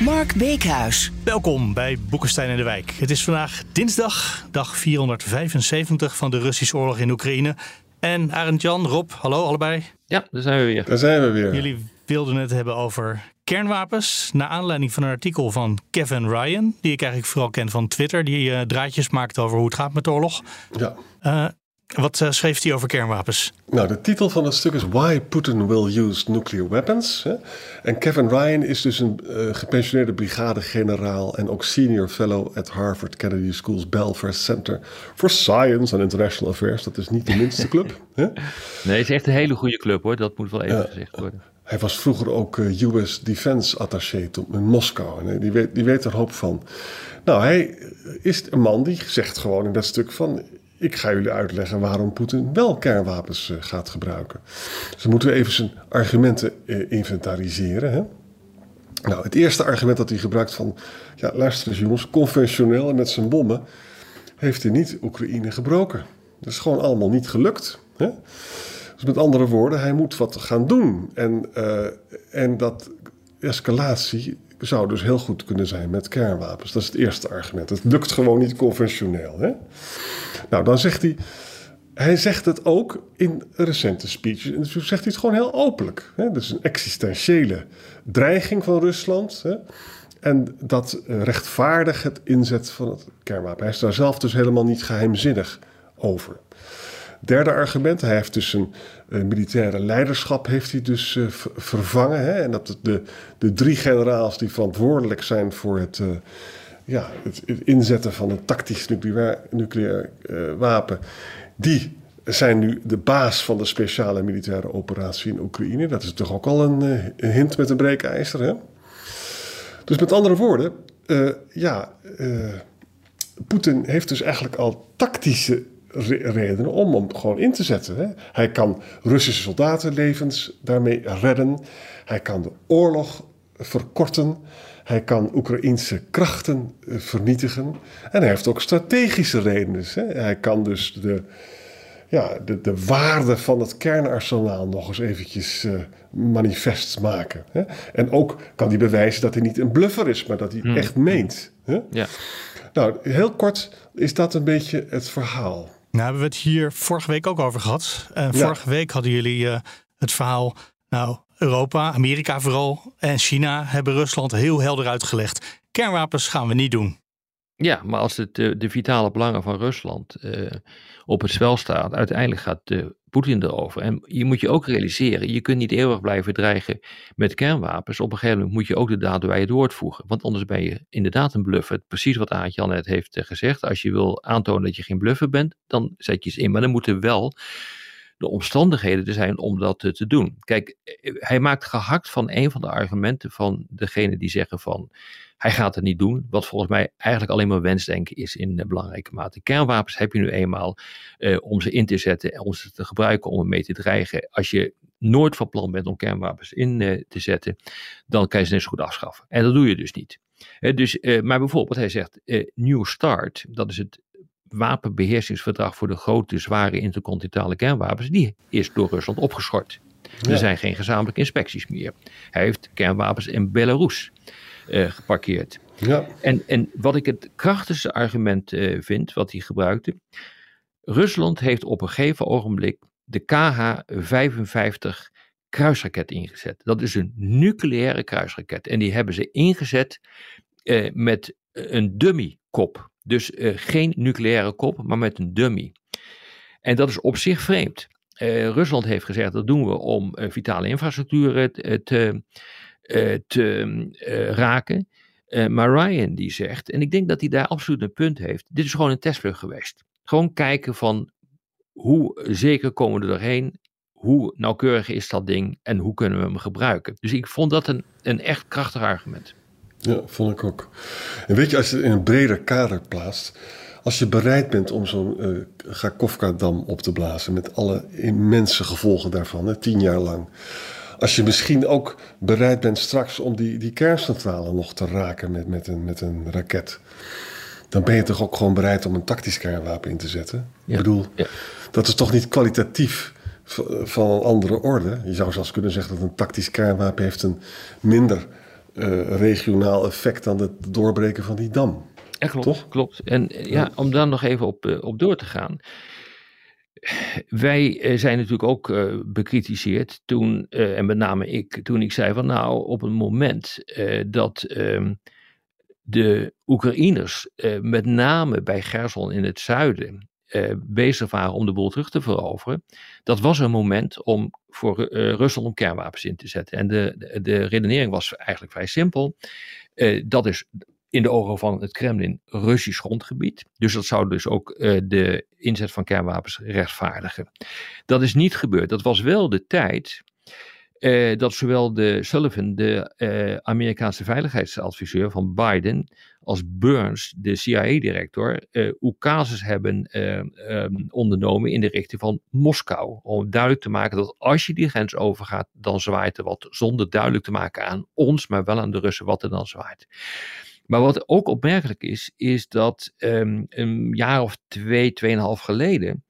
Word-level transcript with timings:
Mark 0.00 0.34
Beekhuis. 0.34 1.12
Welkom 1.24 1.74
bij 1.74 1.98
Boekenstein 2.10 2.50
en 2.50 2.56
de 2.56 2.62
Wijk. 2.62 2.90
Het 2.90 3.10
is 3.10 3.24
vandaag 3.24 3.62
dinsdag, 3.72 4.46
dag 4.50 4.76
475 4.76 6.16
van 6.16 6.30
de 6.30 6.38
Russische 6.38 6.76
oorlog 6.76 6.98
in 6.98 7.10
Oekraïne. 7.10 7.54
En 7.98 8.32
Arend 8.32 8.62
Jan, 8.62 8.86
Rob, 8.86 9.10
hallo 9.10 9.44
allebei. 9.44 9.82
Ja, 10.06 10.24
daar 10.30 10.42
zijn 10.42 10.58
we 10.58 10.64
weer. 10.64 10.84
Daar 10.84 10.98
zijn 10.98 11.20
we 11.20 11.30
weer. 11.30 11.54
Jullie 11.54 11.86
wilden 12.06 12.36
het 12.36 12.50
hebben 12.50 12.76
over 12.76 13.22
kernwapens. 13.44 14.30
Naar 14.32 14.48
aanleiding 14.48 14.92
van 14.92 15.02
een 15.02 15.10
artikel 15.10 15.50
van 15.50 15.78
Kevin 15.90 16.28
Ryan, 16.28 16.74
die 16.80 16.92
ik 16.92 17.02
eigenlijk 17.02 17.32
vooral 17.32 17.50
ken 17.50 17.68
van 17.68 17.88
Twitter, 17.88 18.24
die 18.24 18.50
uh, 18.50 18.60
draadjes 18.60 19.08
maakt 19.08 19.38
over 19.38 19.56
hoe 19.56 19.66
het 19.66 19.74
gaat 19.74 19.92
met 19.92 20.04
de 20.04 20.10
oorlog. 20.10 20.42
Ja. 20.78 20.94
Uh, 21.22 21.48
wat 21.96 22.20
uh, 22.20 22.30
schreef 22.30 22.62
hij 22.62 22.72
over 22.72 22.88
kernwapens? 22.88 23.52
Nou, 23.70 23.88
de 23.88 24.00
titel 24.00 24.28
van 24.28 24.44
het 24.44 24.54
stuk 24.54 24.72
is 24.72 24.82
Why 24.88 25.20
Putin 25.20 25.66
Will 25.66 25.96
Use 25.98 26.30
Nuclear 26.30 26.68
Weapons. 26.68 27.22
Hè? 27.22 27.34
En 27.82 27.98
Kevin 27.98 28.28
Ryan 28.28 28.62
is 28.62 28.80
dus 28.80 28.98
een 28.98 29.20
uh, 29.22 29.54
gepensioneerde 29.54 30.12
brigadegeneraal 30.12 31.36
en 31.36 31.50
ook 31.50 31.64
senior 31.64 32.08
fellow 32.08 32.56
at 32.56 32.68
Harvard 32.68 33.16
Kennedy 33.16 33.52
School's 33.52 33.88
Belfer 33.88 34.34
Center 34.34 34.80
for 35.14 35.30
Science 35.30 35.94
and 35.94 36.02
International 36.02 36.52
Affairs. 36.52 36.82
Dat 36.82 36.98
is 36.98 37.08
niet 37.08 37.26
de 37.26 37.36
minste 37.36 37.68
club. 37.68 38.00
Hè? 38.14 38.26
Nee, 38.84 38.98
het 38.98 39.08
is 39.08 39.10
echt 39.10 39.26
een 39.26 39.32
hele 39.32 39.54
goede 39.54 39.76
club 39.76 40.02
hoor. 40.02 40.16
Dat 40.16 40.38
moet 40.38 40.50
wel 40.50 40.62
even 40.62 40.78
uh, 40.78 40.84
gezegd 40.84 41.18
worden. 41.18 41.42
Hij 41.62 41.78
was 41.78 41.98
vroeger 41.98 42.30
ook 42.30 42.56
uh, 42.56 42.82
US 42.82 43.20
Defense 43.20 43.78
Attaché 43.78 44.30
in 44.52 44.64
Moskou. 44.64 45.28
En 45.28 45.40
die 45.40 45.52
weet, 45.52 45.74
die 45.74 45.84
weet 45.84 46.04
er 46.04 46.10
een 46.10 46.18
hoop 46.18 46.32
van. 46.32 46.62
Nou, 47.24 47.42
hij 47.42 47.78
is 48.22 48.42
een 48.50 48.60
man 48.60 48.82
die 48.82 48.98
zegt 49.06 49.38
gewoon 49.38 49.64
in 49.64 49.72
dat 49.72 49.84
stuk 49.84 50.12
van 50.12 50.42
ik 50.80 50.96
ga 50.96 51.12
jullie 51.12 51.30
uitleggen 51.30 51.80
waarom 51.80 52.12
Poetin 52.12 52.52
wel 52.52 52.76
kernwapens 52.76 53.48
uh, 53.48 53.56
gaat 53.60 53.88
gebruiken. 53.88 54.40
Dus 54.90 55.02
dan 55.02 55.10
moeten 55.10 55.28
we 55.28 55.34
even 55.34 55.52
zijn 55.52 55.70
argumenten 55.88 56.52
uh, 56.64 56.90
inventariseren. 56.92 57.92
Hè? 57.92 58.02
Nou, 59.08 59.22
het 59.22 59.34
eerste 59.34 59.64
argument 59.64 59.96
dat 59.96 60.08
hij 60.08 60.18
gebruikt 60.18 60.54
van... 60.54 60.76
Ja, 61.16 61.30
luister 61.34 61.68
eens 61.68 61.78
jongens, 61.78 62.10
conventioneel 62.10 62.88
en 62.88 62.94
met 62.94 63.08
zijn 63.08 63.28
bommen... 63.28 63.62
heeft 64.36 64.62
hij 64.62 64.72
niet 64.72 64.98
Oekraïne 65.02 65.50
gebroken. 65.50 66.04
Dat 66.38 66.52
is 66.52 66.58
gewoon 66.58 66.80
allemaal 66.80 67.10
niet 67.10 67.28
gelukt. 67.28 67.78
Hè? 67.96 68.08
Dus 68.94 69.04
met 69.04 69.18
andere 69.18 69.46
woorden, 69.46 69.80
hij 69.80 69.92
moet 69.92 70.16
wat 70.16 70.36
gaan 70.36 70.66
doen. 70.66 71.10
En, 71.14 71.46
uh, 71.56 71.86
en 72.30 72.56
dat 72.56 72.90
escalatie 73.40 74.38
zou 74.60 74.88
dus 74.88 75.02
heel 75.02 75.18
goed 75.18 75.44
kunnen 75.44 75.66
zijn 75.66 75.90
met 75.90 76.08
kernwapens. 76.08 76.72
Dat 76.72 76.82
is 76.82 76.88
het 76.88 76.96
eerste 76.96 77.28
argument. 77.28 77.70
Het 77.70 77.84
lukt 77.84 78.12
gewoon 78.12 78.38
niet 78.38 78.56
conventioneel. 78.56 79.38
Hè? 79.38 79.50
Nou, 80.50 80.64
dan 80.64 80.78
zegt 80.78 81.02
hij. 81.02 81.16
Hij 81.94 82.16
zegt 82.16 82.44
het 82.44 82.64
ook 82.64 83.02
in 83.16 83.42
recente 83.54 84.08
speeches. 84.08 84.52
En 84.52 84.60
dus 84.60 84.72
zegt 84.72 85.04
hij 85.04 85.12
het 85.12 85.16
gewoon 85.16 85.34
heel 85.34 85.52
openlijk. 85.52 86.12
Hè? 86.16 86.36
Is 86.36 86.50
een 86.50 86.62
existentiële 86.62 87.64
dreiging 88.04 88.64
van 88.64 88.80
Rusland. 88.80 89.42
Hè? 89.42 89.54
En 90.20 90.56
dat 90.60 91.02
rechtvaardigt 91.06 92.02
het 92.02 92.20
inzet 92.24 92.70
van 92.70 92.90
het 92.90 93.06
kernwapen. 93.22 93.62
Hij 93.62 93.72
is 93.72 93.78
daar 93.78 93.92
zelf 93.92 94.18
dus 94.18 94.32
helemaal 94.32 94.64
niet 94.64 94.82
geheimzinnig 94.82 95.58
over. 95.96 96.36
Derde 97.20 97.52
argument, 97.52 98.00
hij 98.00 98.14
heeft 98.14 98.34
dus 98.34 98.52
een 99.08 99.28
militaire 99.28 99.80
leiderschap 99.80 100.46
heeft 100.46 100.72
hij 100.72 100.82
dus 100.82 101.14
uh, 101.14 101.26
vervangen. 101.56 102.20
Hè? 102.20 102.32
En 102.32 102.50
dat 102.50 102.76
de, 102.82 103.02
de 103.38 103.52
drie 103.52 103.76
generaals 103.76 104.38
die 104.38 104.52
verantwoordelijk 104.52 105.22
zijn 105.22 105.52
voor 105.52 105.78
het, 105.78 105.98
uh, 105.98 106.08
ja, 106.84 107.10
het, 107.22 107.42
inzetten 107.64 108.12
van 108.12 108.30
een 108.30 108.44
tactisch 108.44 108.88
nucleair, 108.88 109.38
nucleair 109.50 110.10
wapen, 110.58 110.98
die 111.56 111.96
zijn 112.24 112.58
nu 112.58 112.80
de 112.84 112.96
baas 112.96 113.44
van 113.44 113.58
de 113.58 113.64
speciale 113.64 114.22
militaire 114.22 114.72
operatie 114.72 115.32
in 115.32 115.40
Oekraïne. 115.40 115.86
Dat 115.86 116.02
is 116.02 116.12
toch 116.12 116.32
ook 116.32 116.46
al 116.46 116.64
een, 116.64 116.80
een 117.16 117.32
hint 117.32 117.56
met 117.56 117.70
een 117.70 117.76
breekijzer. 117.76 118.42
Hè? 118.42 118.52
Dus 119.84 119.98
met 119.98 120.12
andere 120.12 120.36
woorden, 120.36 120.72
ja, 121.48 121.92
Poetin 123.46 123.84
heeft 123.86 124.08
dus 124.08 124.22
eigenlijk 124.22 124.54
al 124.54 124.88
tactische 124.96 125.62
redenen 125.92 126.72
om 126.72 126.94
hem 126.94 127.14
gewoon 127.14 127.38
in 127.38 127.52
te 127.52 127.62
zetten. 127.62 127.96
Hè. 127.96 128.06
Hij 128.32 128.50
kan 128.50 128.82
Russische 129.02 129.42
soldatenlevens 129.42 130.58
daarmee 130.62 131.02
redden. 131.20 131.58
Hij 132.04 132.20
kan 132.20 132.42
de 132.42 132.50
oorlog 132.66 133.24
verkorten. 133.56 134.36
Hij 134.84 135.02
kan 135.02 135.30
Oekraïnse 135.34 136.02
krachten 136.10 136.74
vernietigen. 136.86 137.74
En 138.10 138.20
hij 138.20 138.28
heeft 138.28 138.46
ook 138.46 138.60
strategische 138.60 139.40
redenen. 139.40 139.84
Hè. 139.94 140.02
Hij 140.02 140.36
kan 140.36 140.62
dus 140.62 140.92
de, 140.92 141.22
ja, 142.08 142.38
de, 142.44 142.60
de 142.60 142.84
waarde 142.84 143.36
van 143.36 143.60
het 143.60 143.76
kernarsenaal 143.76 144.68
nog 144.68 144.88
eens 144.88 144.98
eventjes 144.98 145.64
uh, 145.64 145.80
manifest 146.10 147.00
maken. 147.00 147.44
Hè. 147.50 147.62
En 147.92 148.10
ook 148.10 148.36
kan 148.54 148.68
hij 148.68 148.78
bewijzen 148.78 149.22
dat 149.22 149.34
hij 149.34 149.42
niet 149.42 149.58
een 149.58 149.72
bluffer 149.72 150.08
is, 150.08 150.26
maar 150.26 150.36
dat 150.36 150.52
hij 150.52 150.60
hmm. 150.60 150.76
echt 150.76 150.96
meent. 150.96 151.52
Hè. 151.64 151.80
Ja. 151.90 152.06
Nou, 152.72 152.96
heel 153.02 153.30
kort 153.30 153.72
is 153.94 154.14
dat 154.14 154.34
een 154.34 154.44
beetje 154.44 154.86
het 154.88 155.08
verhaal. 155.08 155.68
Nou, 155.90 156.02
hebben 156.04 156.20
we 156.20 156.26
het 156.26 156.36
hier 156.36 156.72
vorige 156.72 157.10
week 157.10 157.26
ook 157.26 157.38
over 157.38 157.60
gehad. 157.60 158.10
En 158.14 158.32
ja. 158.32 158.38
vorige 158.38 158.68
week 158.68 158.90
hadden 158.90 159.12
jullie 159.12 159.44
uh, 159.44 159.58
het 159.96 160.12
verhaal. 160.12 160.56
Nou, 160.88 161.16
Europa, 161.38 161.92
Amerika 161.92 162.40
vooral 162.40 162.94
en 162.98 163.18
China 163.18 163.64
hebben 163.64 163.92
Rusland 163.92 164.32
heel 164.32 164.60
helder 164.60 164.86
uitgelegd. 164.86 165.60
Kernwapens 165.70 166.28
gaan 166.28 166.48
we 166.48 166.54
niet 166.54 166.70
doen. 166.70 166.98
Ja, 167.56 167.80
maar 167.84 168.00
als 168.00 168.16
het 168.16 168.34
de, 168.34 168.56
de 168.56 168.70
vitale 168.70 169.10
belangen 169.10 169.42
van 169.42 169.56
Rusland 169.56 170.16
uh, 170.20 170.50
op 171.04 171.20
het 171.20 171.30
spel 171.30 171.56
staat, 171.56 171.94
uiteindelijk 171.94 172.40
gaat 172.40 172.70
uh, 172.70 172.86
Poetin 173.10 173.42
erover. 173.42 173.82
En 173.82 174.02
je 174.06 174.24
moet 174.24 174.40
je 174.40 174.48
ook 174.48 174.66
realiseren, 174.66 175.32
je 175.32 175.40
kunt 175.40 175.58
niet 175.58 175.72
eeuwig 175.72 176.00
blijven 176.00 176.34
dreigen 176.34 176.80
met 177.16 177.34
kernwapens. 177.34 178.00
Op 178.00 178.12
een 178.12 178.18
gegeven 178.18 178.38
moment 178.38 178.56
moet 178.56 178.66
je 178.66 178.76
ook 178.76 178.88
de 178.88 178.96
daden 178.96 179.28
bij 179.28 179.40
het 179.40 179.50
woord 179.50 179.74
voegen. 179.74 180.04
Want 180.06 180.22
anders 180.22 180.44
ben 180.44 180.62
je 180.62 180.84
inderdaad 180.88 181.34
een 181.34 181.42
bluffer. 181.42 181.78
Precies 181.88 182.16
wat 182.16 182.30
Aart-Jan 182.30 182.68
net 182.68 182.86
heeft 182.86 183.16
uh, 183.16 183.24
gezegd. 183.24 183.62
Als 183.62 183.82
je 183.82 183.90
wil 183.90 184.24
aantonen 184.24 184.62
dat 184.62 184.76
je 184.76 184.82
geen 184.82 184.98
bluffer 184.98 185.30
bent, 185.30 185.54
dan 185.66 185.94
zet 185.96 186.24
je 186.24 186.30
ze 186.30 186.40
in. 186.40 186.50
Maar 186.50 186.60
dan 186.60 186.70
moeten 186.70 187.00
wel 187.00 187.34
de 188.16 188.28
omstandigheden 188.28 189.06
er 189.06 189.12
zijn 189.12 189.38
om 189.38 189.58
dat 189.58 189.78
te 189.78 190.06
doen. 190.06 190.36
Kijk, 190.40 190.76
hij 191.02 191.40
maakt 191.40 191.64
gehakt 191.64 192.10
van 192.10 192.30
een 192.30 192.50
van 192.50 192.60
de 192.60 192.70
argumenten 192.70 193.30
van 193.30 193.66
degene 193.68 194.16
die 194.16 194.30
zeggen 194.30 194.58
van 194.58 194.90
hij 195.40 195.50
gaat 195.50 195.74
het 195.74 195.84
niet 195.84 195.98
doen, 195.98 196.26
wat 196.30 196.46
volgens 196.46 196.70
mij 196.70 196.92
eigenlijk 196.96 197.32
alleen 197.32 197.48
maar 197.48 197.60
wensdenken 197.60 198.16
is 198.16 198.36
in 198.36 198.58
uh, 198.58 198.64
belangrijke 198.64 199.10
mate. 199.12 199.40
Kernwapens 199.40 199.98
heb 199.98 200.12
je 200.12 200.18
nu 200.18 200.28
eenmaal 200.28 200.76
uh, 201.18 201.36
om 201.40 201.60
ze 201.60 201.70
in 201.70 201.86
te 201.86 201.96
zetten 201.96 202.32
en 202.32 202.40
om 202.40 202.54
ze 202.54 202.72
te 202.72 202.84
gebruiken 202.84 203.30
om 203.30 203.48
mee 203.48 203.62
te 203.62 203.72
dreigen. 203.72 204.28
Als 204.30 204.50
je 204.50 204.74
nooit 204.98 205.36
van 205.36 205.48
plan 205.48 205.70
bent 205.70 205.86
om 205.86 205.96
kernwapens 205.96 206.52
in 206.52 206.80
uh, 206.80 207.02
te 207.08 207.18
zetten, 207.18 207.56
dan 208.06 208.28
kan 208.28 208.40
je 208.40 208.46
ze 208.46 208.52
net 208.52 208.62
zo 208.62 208.68
goed 208.68 208.80
afschaffen. 208.80 209.24
En 209.28 209.42
dat 209.42 209.54
doe 209.54 209.68
je 209.68 209.76
dus 209.76 209.92
niet. 209.92 210.18
dus, 210.74 210.98
maar 211.22 211.38
bijvoorbeeld, 211.38 211.78
hij 211.78 211.88
zegt 211.88 212.20
New 212.54 212.84
Start, 212.84 213.44
dat 213.48 213.70
is 213.70 213.76
het 213.76 213.98
wapenbeheersingsverdrag 214.48 215.76
voor 215.76 215.88
de 215.88 215.96
grote, 215.96 216.38
zware 216.38 216.80
intercontinentale 216.80 217.56
kernwapens, 217.56 218.08
die 218.08 218.34
is 218.48 218.72
door 218.72 218.88
Rusland 218.88 219.18
opgeschort. 219.18 219.80
Ja. 220.20 220.30
Er 220.30 220.38
zijn 220.38 220.58
geen 220.58 220.74
gezamenlijke 220.74 221.20
inspecties 221.20 221.66
meer. 221.66 221.92
Hij 222.30 222.42
heeft 222.42 222.70
kernwapens 222.74 223.26
in 223.26 223.52
Belarus 223.52 224.12
uh, 224.70 224.90
geparkeerd. 224.90 225.58
Ja. 225.76 226.06
En, 226.20 226.42
en 226.46 226.70
wat 226.74 226.96
ik 226.96 227.06
het 227.06 227.30
krachtigste 227.36 227.92
argument 227.92 228.52
uh, 228.52 228.80
vind, 228.80 229.12
wat 229.12 229.32
hij 229.32 229.40
gebruikte. 229.40 229.96
Rusland 230.80 231.40
heeft 231.40 231.64
op 231.64 231.82
een 231.82 231.88
gegeven 231.88 232.26
ogenblik 232.26 232.78
de 233.04 233.20
KH-55 233.20 235.18
kruisraket 235.48 236.10
ingezet. 236.10 236.60
Dat 236.64 236.82
is 236.82 236.94
een 236.94 237.12
nucleaire 237.16 238.02
kruisraket. 238.02 238.66
En 238.66 238.78
die 238.78 238.92
hebben 238.92 239.14
ze 239.14 239.30
ingezet 239.30 240.00
uh, 240.64 240.90
met 240.92 241.34
een 241.52 241.98
dummy 241.98 242.38
kop. 242.50 242.90
Dus 243.02 243.30
uh, 243.30 243.52
geen 243.56 243.92
nucleaire 243.96 244.52
kop, 244.52 244.82
maar 244.82 244.98
met 244.98 245.18
een 245.18 245.34
dummy. 245.34 245.72
En 246.60 246.76
dat 246.76 246.88
is 246.88 247.00
op 247.00 247.16
zich 247.16 247.40
vreemd. 247.40 247.88
Uh, 248.22 248.48
Rusland 248.48 248.84
heeft 248.84 249.04
gezegd 249.04 249.32
dat 249.32 249.46
doen 249.46 249.66
we 249.66 249.78
om 249.78 250.12
vitale 250.14 250.68
infrastructuur 250.68 251.50
te, 251.84 252.22
te 253.26 254.32
raken. 254.34 254.88
maar 255.48 255.70
Ryan 255.70 256.14
die 256.14 256.32
zegt, 256.32 256.70
en 256.70 256.80
ik 256.80 256.90
denk 256.90 257.08
dat 257.08 257.20
hij 257.20 257.28
daar 257.28 257.46
absoluut 257.46 257.82
een 257.82 257.92
punt 257.92 258.18
heeft, 258.18 258.44
dit 258.48 258.64
is 258.64 258.74
gewoon 258.74 258.90
een 258.90 258.98
testvlucht 258.98 259.38
geweest. 259.38 259.84
Gewoon 260.04 260.32
kijken 260.32 260.74
van 260.74 261.10
hoe 261.72 262.26
zeker 262.30 262.72
komen 262.72 263.00
we 263.00 263.06
er 263.06 263.12
doorheen, 263.12 263.58
hoe 263.92 264.34
nauwkeurig 264.36 264.88
is 264.88 265.08
dat 265.08 265.26
ding 265.26 265.58
en 265.62 265.78
hoe 265.78 265.94
kunnen 265.94 266.18
we 266.18 266.24
hem 266.24 266.36
gebruiken. 266.36 266.94
Dus 267.00 267.12
ik 267.12 267.26
vond 267.26 267.50
dat 267.50 267.68
een, 267.68 267.84
een 268.02 268.20
echt 268.20 268.44
krachtig 268.48 268.82
argument. 268.82 269.34
Ja, 269.78 270.00
vond 270.06 270.32
ik 270.32 270.44
ook. 270.44 270.68
En 271.26 271.34
weet 271.34 271.50
je, 271.50 271.56
als 271.56 271.70
je 271.70 271.76
het 271.76 271.84
in 271.84 271.90
een 271.90 272.02
breder 272.02 272.40
kader 272.40 272.80
plaatst, 272.88 273.38
als 273.82 273.98
je 273.98 274.06
bereid 274.06 274.50
bent 274.50 274.70
om 274.70 274.86
zo'n 274.86 275.16
uh, 275.18 275.38
Gakovka-dam 275.56 276.64
op 276.66 276.82
te 276.82 276.92
blazen 276.92 277.32
met 277.32 277.54
alle 277.54 277.84
immense 277.90 278.64
gevolgen 278.64 279.10
daarvan, 279.10 279.46
hè, 279.46 279.56
tien 279.56 279.80
jaar 279.80 279.98
lang. 279.98 280.28
Als 281.00 281.16
je 281.16 281.22
misschien 281.22 281.66
ook 281.66 281.96
bereid 282.18 282.60
bent 282.60 282.78
straks 282.78 283.18
om 283.18 283.36
die, 283.36 283.58
die 283.58 283.72
kerncentrale 283.72 284.52
nog 284.52 284.74
te 284.74 284.86
raken 284.86 285.30
met, 285.30 285.46
met, 285.46 285.66
een, 285.66 285.84
met 285.84 286.00
een 286.00 286.26
raket. 286.30 286.80
Dan 287.68 287.82
ben 287.82 287.94
je 287.94 288.02
toch 288.02 288.22
ook 288.22 288.36
gewoon 288.36 288.54
bereid 288.54 288.86
om 288.86 288.94
een 288.94 289.04
tactisch 289.04 289.38
kernwapen 289.38 289.90
in 289.90 289.96
te 289.96 290.08
zetten? 290.08 290.50
Ik 290.66 290.76
bedoel, 290.76 291.04
ja. 291.14 291.26
dat 291.70 291.86
is 291.86 291.94
toch 291.94 292.12
niet 292.12 292.28
kwalitatief 292.28 293.12
van 293.82 294.10
een 294.10 294.22
andere 294.22 294.60
orde? 294.60 295.00
Je 295.04 295.14
zou 295.14 295.32
zelfs 295.32 295.50
kunnen 295.50 295.70
zeggen 295.70 295.94
dat 295.94 296.02
een 296.02 296.14
tactisch 296.14 296.50
kernwapen 296.50 297.04
heeft 297.04 297.22
een 297.22 297.40
minder 297.80 298.26
uh, 298.74 299.16
regionaal 299.16 299.86
effect 299.86 300.24
dan 300.24 300.40
het 300.40 300.50
doorbreken 300.68 301.24
van 301.24 301.36
die 301.36 301.50
dam. 301.50 301.84
Ja, 302.18 302.28
klopt. 302.28 302.46
Toch? 302.46 302.68
klopt. 302.68 303.00
En 303.04 303.26
ja, 303.28 303.70
om 303.74 303.90
daar 303.90 304.08
nog 304.08 304.22
even 304.22 304.46
op, 304.46 304.78
op 304.80 304.98
door 304.98 305.16
te 305.16 305.24
gaan 305.24 305.58
wij 307.28 307.80
eh, 307.80 307.98
zijn 307.98 308.16
natuurlijk 308.16 308.42
ook 308.42 308.68
uh, 308.68 309.00
bekritiseerd 309.06 310.02
toen, 310.04 310.46
uh, 310.50 310.78
en 310.78 310.86
met 310.86 310.96
name 310.96 311.26
ik, 311.26 311.60
toen 311.62 311.82
ik 311.82 311.92
zei 311.92 312.14
van 312.14 312.26
nou, 312.26 312.66
op 312.66 312.80
het 312.80 312.92
moment 312.92 313.58
dat 314.06 314.44
um, 314.56 315.00
de 315.82 316.34
Oekraïners 316.46 317.28
met 317.60 317.86
name 317.86 318.42
bij 318.42 318.62
Gerson 318.62 319.12
in 319.12 319.24
het 319.24 319.40
zuiden 319.40 320.08
bezig 320.56 321.10
waren 321.10 321.32
om 321.32 321.46
de 321.46 321.52
boel 321.52 321.70
terug 321.70 321.90
te 321.90 322.00
veroveren, 322.00 322.64
dat 323.02 323.20
was 323.20 323.38
een 323.38 323.50
moment 323.50 324.04
om 324.04 324.30
voor 324.48 324.88
Rusland 324.92 325.48
om 325.48 325.54
kernwapens 325.54 326.04
in 326.04 326.16
te 326.16 326.28
zetten. 326.28 326.58
En 326.58 326.68
de, 326.68 326.94
de, 326.98 327.20
de 327.20 327.44
redenering 327.44 327.90
was 327.90 328.16
eigenlijk 328.16 328.52
vrij 328.52 328.66
simpel. 328.66 329.16
dat 330.04 330.26
is 330.26 330.44
in 330.90 331.02
de 331.02 331.10
ogen 331.10 331.38
van 331.38 331.60
het 331.60 331.72
Kremlin 331.72 332.20
Russisch 332.24 332.80
grondgebied. 332.80 333.44
Dus 333.58 333.72
dat 333.72 333.84
zou 333.84 334.08
dus 334.08 334.26
ook 334.26 334.54
uh, 334.58 334.80
de 334.84 335.26
inzet 335.36 335.72
van 335.72 335.84
kernwapens 335.84 336.40
rechtvaardigen. 336.42 337.30
Dat 337.86 338.02
is 338.02 338.14
niet 338.14 338.36
gebeurd. 338.36 338.68
Dat 338.68 338.82
was 338.82 339.00
wel 339.00 339.28
de 339.28 339.46
tijd 339.46 340.02
uh, 340.80 341.16
dat 341.16 341.32
zowel 341.32 341.74
de 341.74 342.02
Sullivan, 342.02 342.54
de 342.54 342.94
uh, 342.96 343.36
Amerikaanse 343.36 344.04
veiligheidsadviseur 344.04 345.10
van 345.10 345.34
Biden, 345.34 345.88
als 346.22 346.42
Burns, 346.46 347.14
de 347.16 347.36
CIA-director, 347.36 348.42
uh, 348.52 348.72
casus 348.98 349.42
hebben 349.42 349.98
um, 349.98 350.86
ondernomen 350.88 351.50
in 351.50 351.60
de 351.60 351.68
richting 351.68 352.00
van 352.00 352.20
Moskou. 352.30 352.98
Om 353.02 353.30
duidelijk 353.30 353.62
te 353.62 353.70
maken 353.70 353.96
dat 353.96 354.14
als 354.18 354.46
je 354.46 354.54
die 354.54 354.68
grens 354.68 354.96
overgaat, 354.96 355.48
dan 355.52 355.80
zwaait 355.80 356.18
er 356.18 356.24
wat. 356.24 356.46
Zonder 356.50 356.90
duidelijk 356.90 357.24
te 357.24 357.30
maken 357.30 357.66
aan 357.66 357.86
ons, 357.94 358.26
maar 358.26 358.44
wel 358.44 358.60
aan 358.60 358.70
de 358.70 358.78
Russen 358.78 359.06
wat 359.06 359.22
er 359.22 359.30
dan 359.30 359.46
zwaait. 359.46 359.86
Maar 360.70 360.80
wat 360.80 361.08
ook 361.08 361.28
opmerkelijk 361.28 361.82
is, 361.82 362.12
is 362.16 362.48
dat 362.48 362.92
um, 362.98 363.46
een 363.48 363.94
jaar 363.94 364.22
of 364.22 364.38
twee, 364.48 364.92
tweeënhalf 364.92 365.40
geleden 365.40 366.04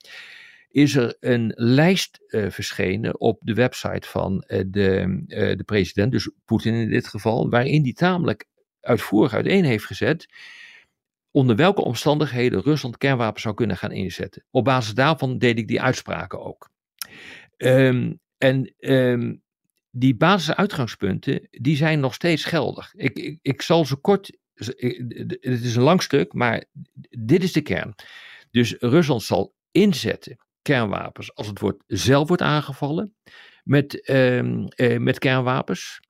is 0.71 0.95
er 0.95 1.17
een 1.21 1.53
lijst 1.55 2.21
uh, 2.27 2.51
verschenen 2.51 3.21
op 3.21 3.39
de 3.43 3.55
website 3.55 4.09
van 4.09 4.45
uh, 4.47 4.61
de, 4.67 5.23
uh, 5.27 5.57
de 5.57 5.63
president, 5.65 6.13
dus 6.13 6.31
Poetin 6.45 6.75
in 6.75 6.91
dit 6.91 7.09
geval, 7.09 7.51
waarin 7.51 7.83
die 7.83 7.95
tamelijk 7.95 8.45
uitvoerig 8.81 9.35
uiteen 9.35 9.65
heeft 9.65 9.85
gezet 9.85 10.29
onder 11.31 11.57
welke 11.57 11.83
omstandigheden 11.85 12.63
Rusland 12.63 12.97
kernwapens 12.97 13.43
zou 13.43 13.55
kunnen 13.55 13.77
gaan 13.77 13.93
inzetten. 13.93 14.45
Op 14.51 14.65
basis 14.65 14.95
daarvan 14.95 15.39
deed 15.39 15.59
ik 15.59 15.69
die 15.69 15.83
uitspraken 15.83 16.45
ook. 16.45 16.71
Um, 17.57 18.21
en 18.39 18.75
um, 18.79 19.43
die 19.91 20.17
basisuitgangspunten, 20.17 21.49
die 21.51 21.77
zijn 21.77 22.01
nog 22.01 22.15
steeds 22.15 22.45
geldig. 22.45 22.95
Ik, 22.95 23.19
ik, 23.19 23.39
ik 23.43 23.63
zal 23.63 23.85
ze 23.85 23.97
kort 23.97 24.39
het 24.67 25.65
is 25.65 25.77
een 25.77 25.83
lang 25.83 26.03
stuk, 26.03 26.33
maar 26.33 26.65
dit 27.19 27.43
is 27.43 27.53
de 27.53 27.61
kern. 27.61 27.95
Dus 28.51 28.77
Rusland 28.79 29.23
zal 29.23 29.55
inzetten 29.71 30.37
kernwapens 30.63 31.35
als 31.35 31.47
het 31.47 31.61
wordt, 31.61 31.85
zelf 31.87 32.29
wordt 32.29 32.43
aangevallen 32.43 33.15
met, 33.65 34.09
uh, 34.11 34.43
uh, 34.43 34.99
met 34.99 35.19
kernwapens. 35.19 36.01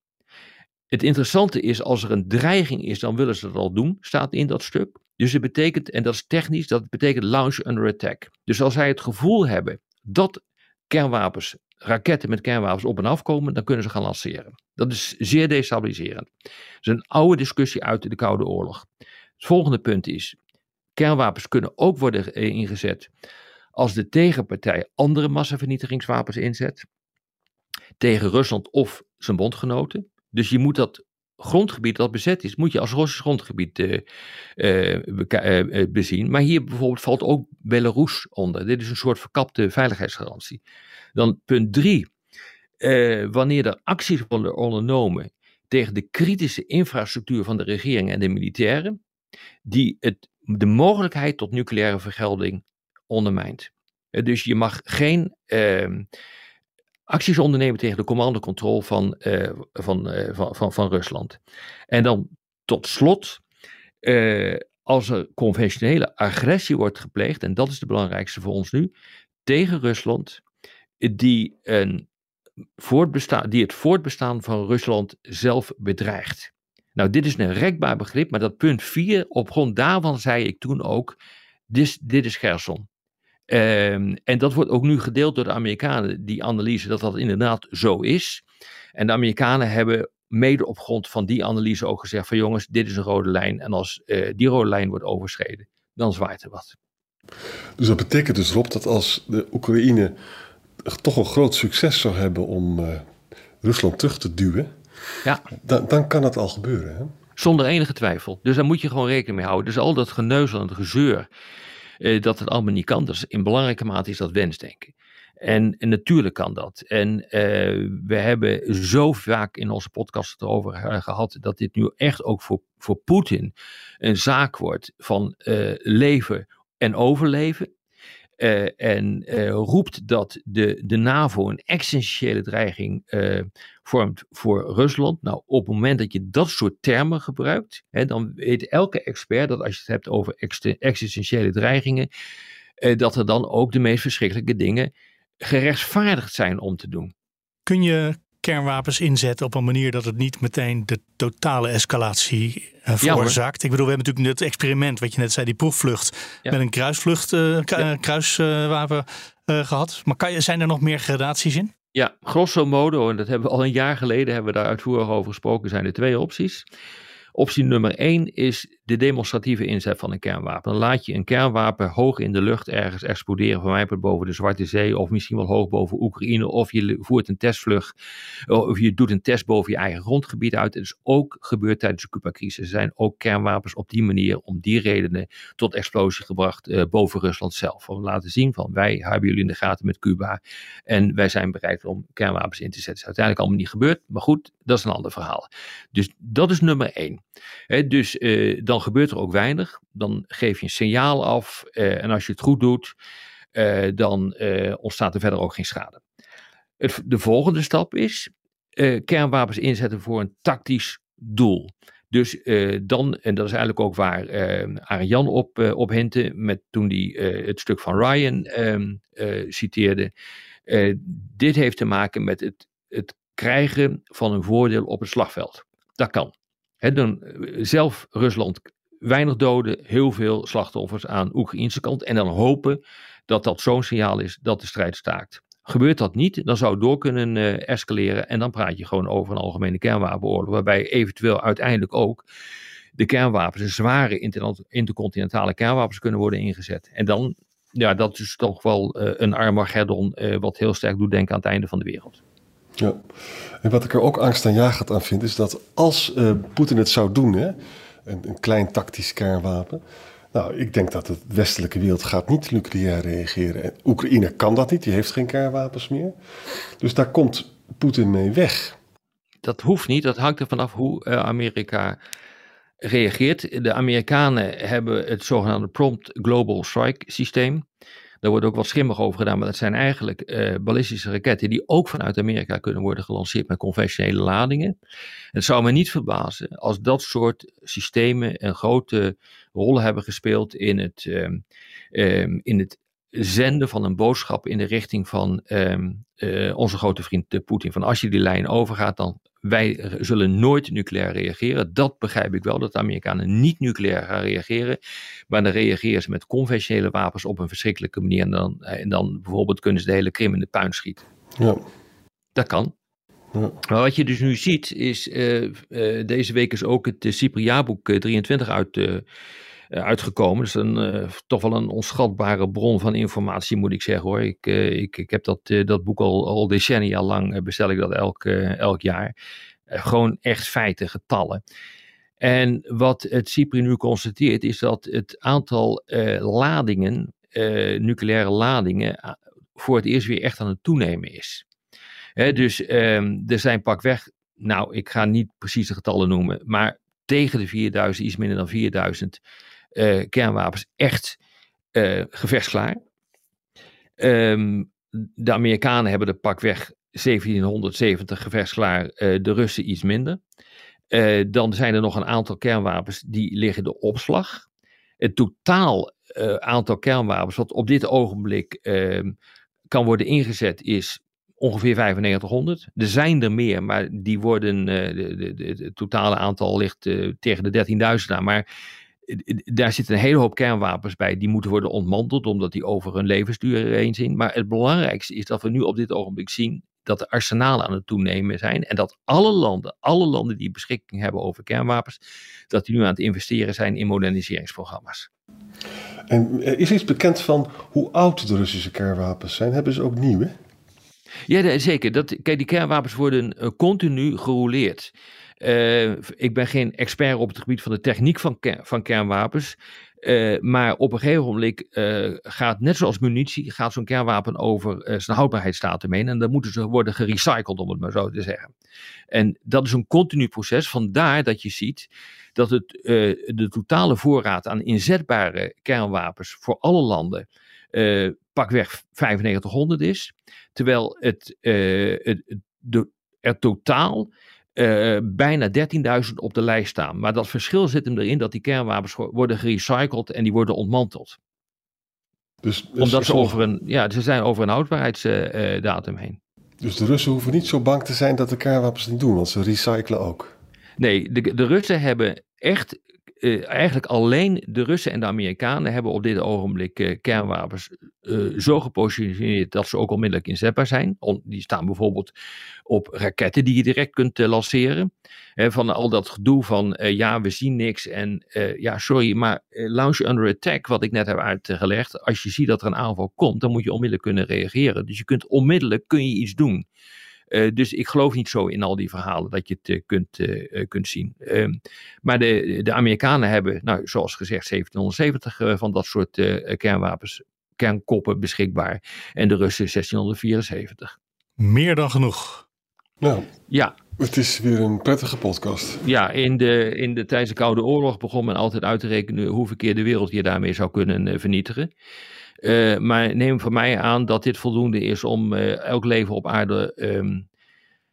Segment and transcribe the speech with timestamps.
[0.86, 4.32] Het interessante is, als er een dreiging is, dan willen ze dat al doen, staat
[4.32, 4.98] in dat stuk.
[5.16, 8.30] Dus het betekent, en dat is technisch, dat betekent launch under attack.
[8.44, 10.42] Dus als zij het gevoel hebben dat
[10.86, 14.62] kernwapens raketten met kernwapens op en af komen, dan kunnen ze gaan lanceren.
[14.74, 16.30] Dat is zeer destabiliserend.
[16.42, 18.86] Dat is een oude discussie uit de Koude Oorlog.
[18.98, 20.36] Het volgende punt is:
[20.94, 23.10] kernwapens kunnen ook worden ingezet
[23.70, 26.86] als de tegenpartij andere massavernietigingswapens inzet
[27.98, 30.10] tegen Rusland of zijn bondgenoten.
[30.30, 31.04] Dus je moet dat
[31.42, 33.98] grondgebied dat bezet is, moet je als Russisch grondgebied uh,
[35.88, 36.30] bezien.
[36.30, 38.66] Maar hier bijvoorbeeld valt ook Belarus onder.
[38.66, 40.62] Dit is een soort verkapte veiligheidsgarantie.
[41.12, 42.08] Dan punt drie.
[43.30, 45.32] Wanneer er acties worden ondernomen
[45.68, 49.04] tegen de kritische infrastructuur van de regering en de militairen,
[49.62, 52.64] die het, de mogelijkheid tot nucleaire vergelding
[53.06, 53.70] ondermijnt.
[54.10, 55.98] Dus je mag geen uh,
[57.10, 61.38] acties ondernemen tegen de commandocontrole van, uh, van, van, van, van, Rusland.
[61.86, 62.28] En dan
[62.64, 63.40] tot slot,
[64.82, 68.92] als er conventionele agressie wordt gepleegd, en dat is de belangrijkste voor ons nu,
[69.42, 70.40] tegen Rusland,
[70.98, 72.08] die, een
[72.76, 76.52] voortbestaan, die het voortbestaan van Rusland zelf bedreigt.
[76.92, 80.60] Nou, dit is een rekbaar begrip, maar dat punt 4, op grond daarvan zei ik
[80.60, 81.16] toen ook,
[81.66, 82.88] dit, dit is Gerson.
[83.52, 87.66] Um, en dat wordt ook nu gedeeld door de Amerikanen, die analyse, dat dat inderdaad
[87.70, 88.42] zo is.
[88.92, 92.86] En de Amerikanen hebben mede op grond van die analyse ook gezegd van jongens, dit
[92.86, 93.60] is een rode lijn.
[93.60, 96.76] En als uh, die rode lijn wordt overschreden, dan zwaait er wat.
[97.76, 100.12] Dus dat betekent dus Rob dat als de Oekraïne
[101.02, 102.88] toch een groot succes zou hebben om uh,
[103.60, 104.72] Rusland terug te duwen,
[105.24, 105.42] ja.
[105.62, 106.96] dan, dan kan het al gebeuren.
[106.96, 107.02] Hè?
[107.34, 108.38] Zonder enige twijfel.
[108.42, 109.66] Dus daar moet je gewoon rekening mee houden.
[109.66, 111.28] Dus al dat geneuzel en gezeur,
[112.00, 114.94] uh, dat het allemaal niet kan, dus in belangrijke mate is dat wensdenken.
[115.34, 116.80] En, en, natuurlijk kan dat.
[116.80, 117.30] En uh,
[118.06, 122.60] we hebben zo vaak in onze podcast erover gehad dat dit nu echt ook voor,
[122.78, 123.54] voor Poetin
[123.98, 125.34] een zaak wordt van
[125.76, 126.46] leven
[126.78, 127.74] en overleven.
[128.42, 133.40] Uh, en uh, roept dat de, de NAVO een essentiële dreiging uh,
[133.82, 135.22] vormt voor Rusland.
[135.22, 139.48] Nou, op het moment dat je dat soort termen gebruikt, hè, dan weet elke expert
[139.48, 140.34] dat als je het hebt over
[140.78, 142.08] existentiële dreigingen,
[142.96, 144.92] dat er dan ook de meest verschrikkelijke dingen
[145.36, 147.14] gerechtvaardigd zijn om te doen.
[147.62, 148.14] Kun je
[148.50, 153.60] kernwapens inzetten op een manier dat het niet meteen de totale escalatie uh, veroorzaakt.
[153.60, 156.52] Ja, ik bedoel, we hebben natuurlijk het experiment, wat je net zei, die proefvlucht met
[156.52, 157.60] een kruisvlucht, uh,
[158.00, 159.04] kruiswapen
[159.44, 160.02] gehad.
[160.04, 161.74] Maar kan je, zijn er nog meer gradaties in?
[161.90, 165.08] Ja, grosso modo, en dat hebben we al een jaar geleden hebben we daar uitvoerig
[165.08, 166.64] over gesproken, zijn er twee opties.
[167.32, 170.72] Optie nummer één is de demonstratieve inzet van een kernwapen.
[170.72, 174.32] Dan laat je een kernwapen hoog in de lucht ergens exploderen, van mij boven de
[174.32, 178.02] Zwarte Zee, of misschien wel hoog boven Oekraïne, of je voert een testvlucht,
[178.46, 180.74] of je doet een test boven je eigen grondgebied uit.
[180.74, 182.64] Het is ook gebeurd tijdens de Cuba-crisis.
[182.64, 187.20] Er zijn ook kernwapens op die manier, om die redenen, tot explosie gebracht uh, boven
[187.20, 187.88] Rusland zelf.
[187.88, 190.40] Om te laten zien van wij hebben jullie in de gaten met Cuba
[190.84, 192.88] en wij zijn bereid om kernwapens in te zetten.
[192.92, 195.48] Dat is uiteindelijk allemaal niet gebeurd, maar goed, dat is een ander verhaal.
[195.90, 197.22] Dus dat is nummer één.
[197.88, 199.80] Dus uh, dan gebeurt er ook weinig.
[199.92, 202.94] Dan geef je een signaal af uh, en als je het goed doet,
[203.52, 204.34] uh, dan
[204.76, 206.02] ontstaat er verder ook geen schade.
[206.76, 208.30] Het, de volgende stap is
[209.04, 211.68] kernwapens inzetten voor een tactisch doel.
[212.08, 212.42] Dus
[212.82, 214.26] dan, en dat is eigenlijk ook waar
[214.80, 218.94] Arjan op, op hintte, met, toen hij het stuk van Ryan ehm,
[219.48, 220.12] citeerde.
[221.36, 225.64] dit heeft te maken met het, het krijgen van een voordeel op het slagveld.
[225.92, 226.34] Dat kan.
[226.80, 228.60] Dan eh, zelf Rusland
[228.98, 232.04] weinig doden, heel veel slachtoffers aan Oekraïnse kant.
[232.04, 232.84] En dan hopen
[233.24, 235.42] dat dat zo'n signaal is dat de strijd staakt.
[235.62, 238.28] Gebeurt dat niet, dan zou het door kunnen uh, escaleren.
[238.28, 240.50] En dan praat je gewoon over een algemene kernwapenoorlog.
[240.50, 242.24] Waarbij eventueel uiteindelijk ook
[242.92, 244.18] de kernwapens, de zware
[244.68, 246.90] intercontinentale kernwapens kunnen worden ingezet.
[246.92, 247.34] En dan,
[247.70, 251.40] ja, dat is toch wel uh, een Armageddon, uh, wat heel sterk doet denken aan
[251.40, 252.22] het einde van de wereld.
[252.74, 253.00] Ja,
[253.62, 257.12] en wat ik er ook angstaanjagend aan vind, is dat als uh, Poetin het zou
[257.12, 257.46] doen, hè,
[258.04, 259.82] een, een, klein tactisch kernwapen.
[260.32, 263.62] Nou, ik denk dat de westelijke wereld gaat niet nucleair reageren.
[263.62, 266.12] En Oekraïne kan dat niet, die heeft geen kernwapens meer.
[266.78, 268.78] Dus daar komt Poetin mee weg.
[269.40, 271.98] Dat hoeft niet, dat hangt er vanaf hoe uh, Amerika
[272.76, 273.64] reageert.
[273.64, 277.68] De Amerikanen hebben het zogenaamde Prompt Global Strike systeem.
[278.20, 281.68] Daar wordt ook wat schimmig over gedaan, maar dat zijn eigenlijk uh, ballistische raketten die
[281.68, 284.78] ook vanuit Amerika kunnen worden gelanceerd met conventionele ladingen.
[285.30, 289.16] Het zou me niet verbazen als dat soort systemen een grote
[289.52, 291.28] rol hebben gespeeld in het, uh,
[291.90, 292.78] uh, in het
[293.10, 297.72] zenden van een boodschap in de richting van uh, onze grote vriend Poetin.
[297.72, 301.74] Van als je die lijn overgaat, dan wij zullen nooit nucleair reageren.
[301.74, 304.78] Dat begrijp ik wel, dat de Amerikanen niet nucleair gaan reageren.
[305.28, 308.22] Maar dan reageren ze met conventionele wapens op een verschrikkelijke manier.
[308.22, 311.06] En dan, en dan bijvoorbeeld kunnen ze de hele Krim in de puin schieten.
[311.38, 311.56] Ja.
[312.32, 312.74] Dat kan.
[313.32, 313.52] Ja.
[313.68, 317.92] Maar wat je dus nu ziet, is uh, uh, deze week is ook het Cypriaboek
[317.92, 318.96] 23 uit uh,
[319.70, 320.36] uitgekomen.
[320.36, 324.22] Dat is een, uh, toch wel een onschatbare bron van informatie, moet ik zeggen hoor.
[324.22, 327.94] Ik, uh, ik, ik heb dat, dat boek al, al decennia lang, bestel ik dat
[327.94, 329.16] elk, elk jaar.
[329.64, 331.42] gewoon echt feiten, getallen.
[332.16, 335.82] En wat het CIPRI nu constateert, is dat het aantal
[336.20, 337.14] ladingen,
[337.78, 339.18] nucleaire ladingen,
[339.54, 341.46] voor het eerst weer echt aan het toenemen is.
[342.14, 347.38] Dus um, er zijn pakweg, nou ik ga niet precies de getallen noemen, maar tegen
[347.38, 349.20] de 4000, iets minder dan 4000
[349.72, 351.18] uh, kernwapens echt
[351.72, 352.76] uh, gevechtsklaar.
[353.94, 354.72] Um,
[355.14, 358.90] de Amerikanen hebben de pakweg 1770 gevechtsklaar, uh,
[359.22, 360.20] de Russen iets minder.
[361.30, 364.48] dan zijn er nog een aantal kernwapens die liggen de opslag.
[364.96, 365.92] Het totaal
[366.38, 369.12] aantal kernwapens wat op dit ogenblik ehm,
[369.68, 371.00] kan worden ingezet is
[371.34, 372.68] ongeveer 9500.
[372.74, 376.80] Er zijn er meer, maar die worden, het totale aantal ligt
[377.18, 377.66] tegen de
[378.00, 378.24] 13.000 aan.
[378.24, 378.46] Maar
[379.44, 383.06] daar zitten een hele hoop kernwapens bij die moeten worden ontmanteld omdat die over hun
[383.06, 384.16] levensduur heen zien.
[384.16, 387.72] Maar het belangrijkste is dat we nu op dit ogenblik zien dat de arsenalen aan
[387.72, 392.00] het toenemen zijn en dat alle landen, alle landen die beschikking hebben over kernwapens,
[392.46, 395.10] dat die nu aan het investeren zijn in moderniseringsprogramma's.
[396.06, 399.52] En is iets bekend van hoe oud de Russische kernwapens zijn?
[399.52, 400.30] Hebben ze ook nieuwe?
[401.26, 401.92] Ja, zeker.
[401.92, 404.92] Dat, kijk, die kernwapens worden uh, continu gerouleerd.
[405.44, 409.56] Uh, ik ben geen expert op het gebied van de techniek van, van kernwapens.
[410.00, 415.00] Uh, maar op een gegeven moment uh, gaat, net zoals munitie, gaat zo'n kernwapen over
[415.00, 416.08] zijn houdbaarheidsdatum heen.
[416.08, 418.54] En dan moeten ze worden gerecycled, om het maar zo te zeggen.
[419.06, 420.68] En dat is een continu proces.
[420.68, 421.88] Vandaar dat je ziet
[422.32, 422.68] dat het,
[423.34, 427.28] de totale voorraad aan inzetbare kernwapens voor alle landen
[428.32, 430.12] pakweg 9500 is.
[430.52, 432.88] Terwijl het, het de,
[433.20, 434.10] er totaal
[434.60, 435.48] uh, bijna
[436.04, 436.98] 13.000 op de lijst staan.
[436.98, 441.18] Maar dat verschil zit hem erin dat die kernwapens worden gerecycled en die worden ontmanteld.
[442.40, 446.20] Dus, dus Omdat ze, over een, ja, ze zijn over een houdbaarheidsdatum uh, heen.
[446.56, 449.28] Dus de Russen hoeven niet zo bang te zijn dat de kernwapens niet doen, want
[449.28, 450.36] ze recyclen ook.
[450.76, 452.78] Nee, de, de Russen hebben echt
[453.20, 457.70] uh, eigenlijk alleen de Russen en de Amerikanen hebben op dit ogenblik uh, kernwapens
[458.02, 460.96] uh, zo gepositioneerd dat ze ook onmiddellijk inzetbaar zijn.
[461.24, 462.12] Die staan bijvoorbeeld
[462.62, 464.92] op raketten die je direct kunt lanceren.
[465.34, 468.24] Van al dat gedoe van ja, we zien niks en
[468.58, 472.04] ja, sorry, maar launch under attack, wat ik net heb uitgelegd.
[472.04, 474.86] Als je ziet dat er een aanval komt, dan moet je onmiddellijk kunnen reageren.
[474.86, 476.66] Dus je kunt onmiddellijk kun je iets doen.
[477.30, 480.18] Uh, dus ik geloof niet zo in al die verhalen dat je het uh, kunt,
[480.18, 481.14] uh, kunt zien.
[481.18, 481.54] Ehm,
[482.02, 486.10] maar de, de Amerikanen hebben, nou, zoals gezegd, 1770 van dat soort
[486.56, 487.22] kernwapens,
[487.56, 488.82] kernkoppen beschikbaar.
[489.12, 490.98] En de Russen 1674.
[491.34, 492.48] Meer dan genoeg.
[492.98, 493.74] Nou, ja.
[493.96, 495.78] Het is weer een prettige podcast.
[495.84, 499.26] Ja, in de, in de, tijdens de Koude Oorlog begon men altijd uit te rekenen
[499.26, 501.72] hoe verkeerd de wereld je daarmee zou kunnen vernietigen.
[502.40, 506.26] Uh, maar neem van mij aan dat dit voldoende is om uh, elk leven op
[506.26, 507.28] aarde um,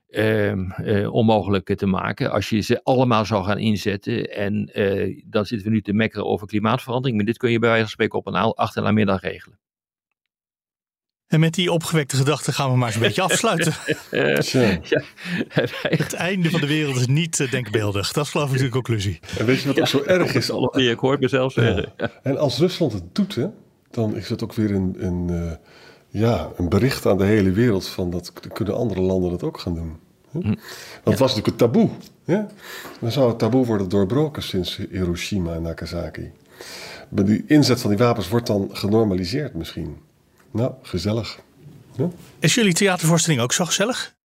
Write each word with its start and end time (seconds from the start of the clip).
um, 0.10 0.74
uh, 0.82 1.14
onmogelijk 1.14 1.76
te 1.76 1.86
maken. 1.86 2.32
Als 2.32 2.50
je 2.50 2.62
ze 2.62 2.84
allemaal 2.84 3.26
zou 3.26 3.44
gaan 3.44 3.58
inzetten. 3.58 4.36
En 4.36 4.72
dan 5.26 5.46
zitten 5.46 5.68
we 5.68 5.74
nu 5.74 5.82
te 5.82 5.94
mekkeren 5.94 6.26
over 6.26 6.48
klimaatverandering. 6.48 7.18
Maar 7.18 7.26
dit 7.26 7.38
kun 7.38 7.52
je 7.52 7.60
bij 7.60 7.70
wijze 7.70 7.84
van 7.84 7.92
spreken 7.92 8.20
op 8.20 8.28
een 8.28 8.36
achternamiddag 8.36 9.22
regelen. 9.22 9.60
En 11.28 11.40
met 11.40 11.54
die 11.54 11.72
opgewekte 11.72 12.16
gedachten 12.16 12.54
gaan 12.54 12.72
we 12.72 12.78
maar 12.78 12.88
eens 12.88 12.96
een 12.96 13.02
beetje 13.02 13.22
afsluiten. 13.32 13.74
ja, 14.90 15.02
het 15.82 16.14
einde 16.14 16.50
van 16.50 16.62
de 16.62 16.68
wereld 16.68 16.96
is 16.96 17.08
niet 17.08 17.52
denkbeeldig. 17.52 18.12
Dat 18.12 18.26
is 18.26 18.32
geloof 18.32 18.54
ik 18.54 18.60
de 18.60 18.70
conclusie. 18.70 19.20
En 19.38 19.46
weet 19.46 19.62
je 19.62 19.68
wat 19.68 19.80
ook 19.80 19.88
zo 19.88 20.04
erg 20.04 20.34
is? 20.34 20.50
Ik 20.90 21.00
hoor 21.00 21.20
mezelf 21.20 21.54
zeggen. 21.54 21.94
Ja. 21.98 22.12
En 22.24 22.38
als 22.38 22.58
Rusland 22.58 22.94
het 22.94 23.16
doet, 23.16 23.36
hè, 23.36 23.48
dan 23.90 24.16
is 24.16 24.30
het 24.30 24.44
ook 24.44 24.54
weer 24.54 24.72
een, 24.72 24.96
een, 24.98 25.28
uh, 25.32 25.52
ja, 26.08 26.50
een 26.58 26.70
bericht 26.70 27.06
aan 27.06 27.18
de 27.18 27.24
hele 27.24 27.52
wereld 27.52 27.88
van 27.88 28.10
dat 28.10 28.34
kunnen 28.54 28.76
andere 28.76 29.02
landen 29.02 29.32
dat 29.32 29.44
ook 29.44 29.60
gaan 29.60 29.74
doen. 29.74 29.98
Hm? 30.32 30.42
Want 30.42 30.58
het 31.04 31.20
was 31.20 31.36
natuurlijk 31.36 31.48
een 31.48 31.72
taboe. 31.72 31.90
Hè? 32.26 32.42
Dan 33.00 33.12
zou 33.12 33.30
het 33.30 33.40
taboe 33.40 33.66
worden 33.66 33.90
doorbroken 33.90 34.44
sinds 34.44 34.80
Hiroshima 34.90 35.54
en 35.54 35.62
Nagasaki. 35.62 36.32
Maar 37.10 37.26
die 37.26 37.44
inzet 37.48 37.82
van 37.82 37.90
die 37.90 38.00
wapens 38.00 38.30
wordt 38.30 38.48
dan 38.48 38.70
genormaliseerd 38.72 39.54
misschien. 39.54 39.98
Nou, 40.52 40.72
gezellig. 40.82 41.40
Is 42.40 42.56
jullie 42.56 42.74
theatervoorstelling 42.74 43.42
ook 43.42 43.54
zo 43.54 43.66
gezellig? 43.66 44.17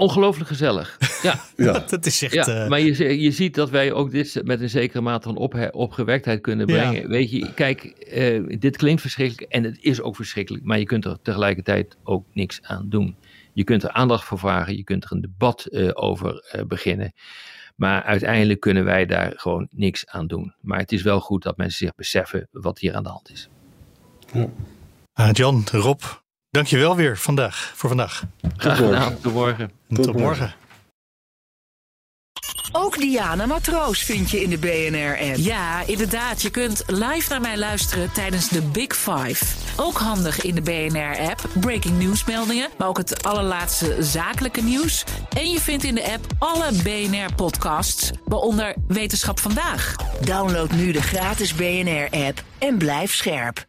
Ongelooflijk 0.00 0.48
gezellig. 0.48 0.98
Ja, 1.22 1.40
ja. 1.66 1.72
dat 1.88 2.06
is 2.06 2.22
echt. 2.22 2.46
Ja, 2.46 2.68
maar 2.68 2.80
je, 2.80 3.20
je 3.20 3.30
ziet 3.30 3.54
dat 3.54 3.70
wij 3.70 3.92
ook 3.92 4.10
dit 4.10 4.40
met 4.44 4.60
een 4.60 4.68
zekere 4.68 5.00
mate 5.00 5.28
van 5.28 5.36
op, 5.36 5.68
opgewektheid 5.70 6.40
kunnen 6.40 6.66
brengen. 6.66 7.00
Ja. 7.00 7.08
Weet 7.08 7.30
je, 7.30 7.54
kijk, 7.54 8.06
uh, 8.14 8.58
dit 8.58 8.76
klinkt 8.76 9.00
verschrikkelijk 9.00 9.52
en 9.52 9.64
het 9.64 9.78
is 9.80 10.00
ook 10.00 10.16
verschrikkelijk, 10.16 10.64
maar 10.64 10.78
je 10.78 10.84
kunt 10.84 11.04
er 11.04 11.18
tegelijkertijd 11.22 11.96
ook 12.04 12.26
niks 12.32 12.62
aan 12.62 12.88
doen. 12.88 13.16
Je 13.52 13.64
kunt 13.64 13.82
er 13.82 13.90
aandacht 13.90 14.24
voor 14.24 14.38
vragen, 14.38 14.76
je 14.76 14.84
kunt 14.84 15.04
er 15.04 15.12
een 15.12 15.20
debat 15.20 15.66
uh, 15.70 15.90
over 15.92 16.52
uh, 16.56 16.62
beginnen. 16.64 17.12
Maar 17.76 18.02
uiteindelijk 18.02 18.60
kunnen 18.60 18.84
wij 18.84 19.06
daar 19.06 19.32
gewoon 19.36 19.68
niks 19.70 20.06
aan 20.06 20.26
doen. 20.26 20.54
Maar 20.60 20.78
het 20.78 20.92
is 20.92 21.02
wel 21.02 21.20
goed 21.20 21.42
dat 21.42 21.56
mensen 21.56 21.78
zich 21.86 21.94
beseffen 21.94 22.48
wat 22.50 22.78
hier 22.78 22.94
aan 22.94 23.02
de 23.02 23.08
hand 23.08 23.30
is. 23.30 23.48
Ja. 24.32 24.48
Uh, 25.20 25.32
Jan, 25.32 25.64
Rob, 25.70 26.00
Dankjewel 26.50 26.96
weer 26.96 27.18
vandaag, 27.18 27.72
voor 27.74 27.88
vandaag. 27.88 28.22
Graag 28.56 28.76
gedaan. 28.76 29.20
Tot 29.20 29.32
morgen. 29.32 29.70
Tot, 29.88 30.04
Tot 30.04 30.16
morgen. 30.16 30.54
Ook 32.72 32.98
Diana 32.98 33.46
Matroos 33.46 34.02
vind 34.02 34.30
je 34.30 34.42
in 34.42 34.50
de 34.50 34.58
BNR-app. 34.58 35.36
Ja, 35.36 35.82
inderdaad. 35.86 36.42
Je 36.42 36.50
kunt 36.50 36.82
live 36.86 37.30
naar 37.30 37.40
mij 37.40 37.58
luisteren 37.58 38.12
tijdens 38.12 38.48
de 38.48 38.62
Big 38.62 38.96
Five. 38.96 39.44
Ook 39.76 39.98
handig 39.98 40.40
in 40.40 40.54
de 40.54 40.60
BNR-app. 40.60 41.40
Breaking 41.60 41.98
nieuwsmeldingen, 41.98 42.68
maar 42.78 42.88
ook 42.88 42.96
het 42.96 43.22
allerlaatste 43.22 43.96
zakelijke 43.98 44.62
nieuws. 44.62 45.04
En 45.36 45.50
je 45.50 45.60
vindt 45.60 45.84
in 45.84 45.94
de 45.94 46.12
app 46.12 46.26
alle 46.38 46.72
BNR-podcasts, 46.82 48.10
waaronder 48.24 48.76
Wetenschap 48.88 49.38
Vandaag. 49.38 49.96
Download 50.20 50.70
nu 50.70 50.92
de 50.92 51.02
gratis 51.02 51.54
BNR-app 51.54 52.42
en 52.58 52.78
blijf 52.78 53.14
scherp. 53.14 53.68